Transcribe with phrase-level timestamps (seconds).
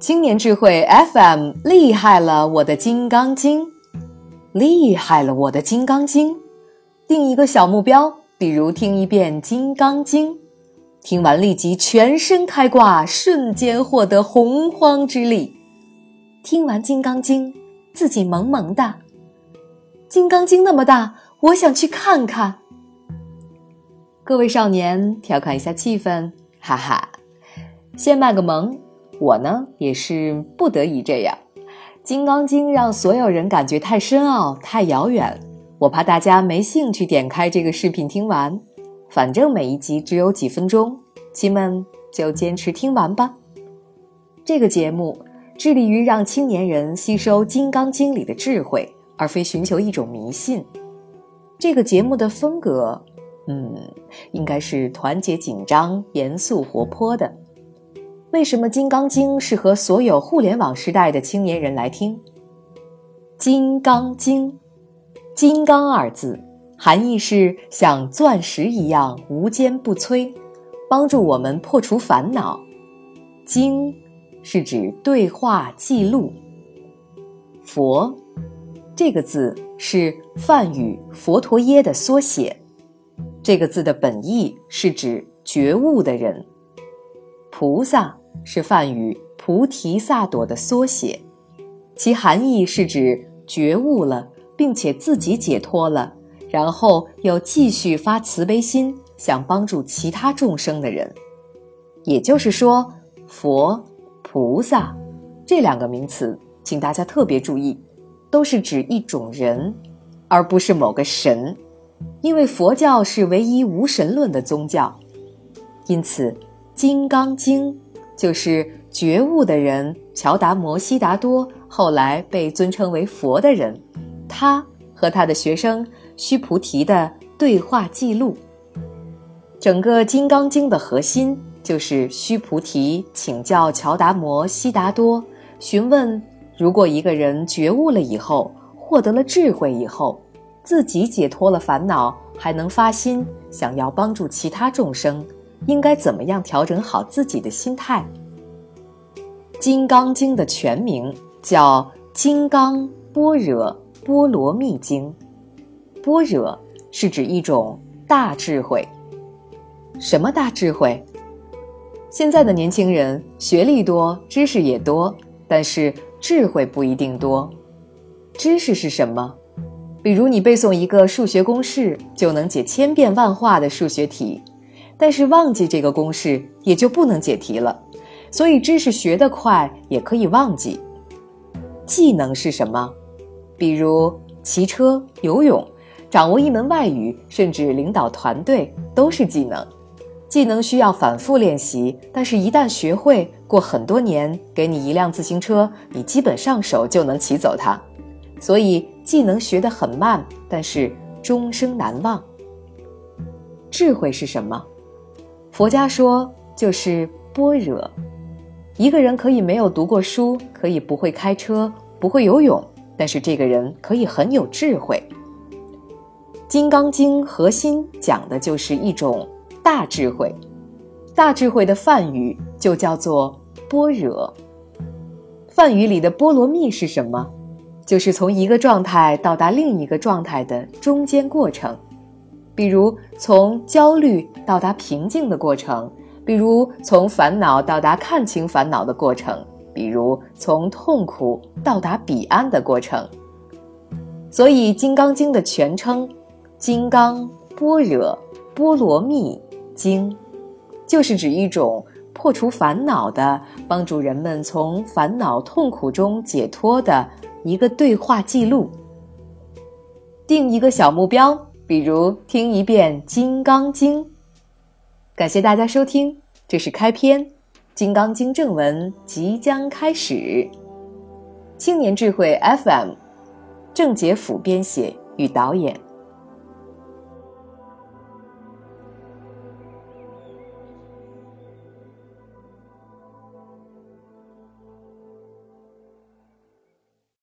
[0.00, 3.70] 青年智慧 FM 厉害了，我的金刚经，
[4.52, 6.34] 厉害了，我的金刚经。
[7.06, 10.32] 定一个小目标，比如听一遍《金刚经》，
[11.02, 15.54] 听完立即全身开挂，瞬间获得洪荒之力。
[16.42, 17.52] 听完《金刚经》，
[17.92, 18.82] 自己萌萌的，
[20.08, 22.60] 《金刚经》那么大，我想去看看。
[24.24, 27.10] 各位少年，调侃一下气氛，哈哈，
[27.98, 28.78] 先卖个萌。
[29.20, 31.36] 我呢也是不得已这样，
[32.02, 35.38] 《金刚经》让所有人感觉太深奥、太遥远，
[35.78, 38.58] 我怕大家没兴趣点开这个视频听完。
[39.10, 40.98] 反正每一集只有几分钟，
[41.34, 43.34] 亲们就坚持听完吧。
[44.42, 45.18] 这个节目
[45.58, 50.64] 致力于让青年人吸收《金刚经》里的智慧，而非寻求一种迷信。
[51.58, 53.04] 这个节目的风格，
[53.48, 53.74] 嗯，
[54.32, 57.30] 应该是团结、紧张、严肃、活泼的。
[58.32, 62.16] 为什么《金刚经》适合所有互联网时代的青年人来听？
[63.36, 64.52] 《金刚经》
[65.34, 66.38] ，“金刚”二字
[66.78, 70.32] 含义是像钻石一样无坚不摧，
[70.88, 72.60] 帮助我们破除烦恼。
[73.44, 73.92] 经
[74.44, 76.32] 是指对话记录。
[77.64, 78.16] 佛
[78.94, 82.56] 这个字是梵语“佛陀耶”的缩写，
[83.42, 86.46] 这个字的本意是指觉悟的人。
[87.50, 88.16] 菩萨。
[88.44, 91.20] 是梵语“菩提萨埵”的缩写，
[91.94, 96.14] 其含义是指觉悟了，并且自己解脱了，
[96.48, 101.12] 然后又继续发慈悲心，想帮助其他众生的人。
[102.04, 102.90] 也就是说，
[103.26, 103.82] 佛、
[104.22, 104.96] 菩萨
[105.44, 107.78] 这两个名词，请大家特别注意，
[108.30, 109.74] 都是指一种人，
[110.28, 111.54] 而不是某个神，
[112.22, 114.98] 因为佛教是唯一无神论的宗教。
[115.86, 116.30] 因此，
[116.74, 117.72] 《金刚经》。
[118.20, 123.74] 就是觉悟的人乔达摩悉达多，后来被尊称为佛的人，
[124.28, 124.62] 他
[124.94, 125.86] 和他的学生
[126.18, 128.36] 须菩提的对话记录。
[129.58, 135.24] 整个《金刚经》的核心就是须菩提请教乔达摩悉达多，
[135.58, 136.20] 询问：
[136.58, 140.20] 如果一个人觉悟了以后，获得了智慧以后，
[140.62, 145.24] 自己解脱了烦恼，还能发心想要帮助其他众生。
[145.66, 148.04] 应该怎么样调整好自己的心态？
[149.58, 151.82] 《金刚经》的全名叫
[152.14, 155.14] 《金刚般若波罗蜜经》，
[156.02, 156.58] 般若
[156.90, 158.86] 是指一种大智慧。
[159.98, 161.04] 什么大智慧？
[162.08, 165.14] 现在的年轻人学历多，知识也多，
[165.46, 167.48] 但是智慧不一定多。
[168.32, 169.34] 知识是什么？
[170.02, 174.40] 比如你背诵一个数学公式，就能解千变万化的数学题。
[175.00, 177.76] 但是忘记这个公式也就不能解题了，
[178.30, 180.78] 所以知识学得快也可以忘记。
[181.86, 182.92] 技能是什么？
[183.56, 184.12] 比如
[184.42, 185.66] 骑车、游泳，
[186.10, 189.66] 掌握一门外语，甚至领导团队都是技能。
[190.28, 197.80] 技能需要反复练习，但是一旦学会，过很多年给你一辆自行车，你基本上手就能骑走它。
[198.38, 202.22] 所以技能学得很慢，但是终生难忘。
[203.70, 204.62] 智慧是什么？
[205.50, 207.90] 佛家说，就是般若。
[208.76, 212.64] 一个人可以没有读过书，可以不会开车，不会游泳，
[212.96, 215.02] 但是这个人可以很有智慧。
[216.48, 219.28] 《金刚经》核心讲的就是一种
[219.62, 220.34] 大智慧，
[221.14, 223.38] 大智慧的梵语就叫做
[223.68, 224.32] 般若。
[225.48, 227.28] 梵语里的波罗蜜是什么？
[227.84, 231.76] 就是从一个状态到达另一个状态的中间过程。
[232.60, 235.90] 比如从焦虑到达平静的过程，
[236.26, 243.08] 比如从烦恼到达看清烦恼的过程，比如从痛苦到达彼岸的过程。
[244.30, 246.06] 所以《金刚经》的全称
[246.58, 247.26] 《金刚
[247.56, 248.18] 般若
[248.54, 249.40] 波罗蜜
[249.74, 250.10] 经》，
[250.86, 251.82] 就是指一种
[252.12, 257.08] 破除烦恼的、帮助人们从烦恼痛苦中解脱的
[257.42, 258.68] 一个对话记录。
[260.26, 261.49] 定一个小目标。
[261.70, 264.04] 比如听一遍《金刚经》，
[265.14, 267.24] 感谢大家收听，这是开篇，
[267.76, 270.50] 《金刚经》正文即将开始。
[271.56, 272.94] 青年智慧 FM，
[273.72, 275.78] 郑杰甫编写与导演。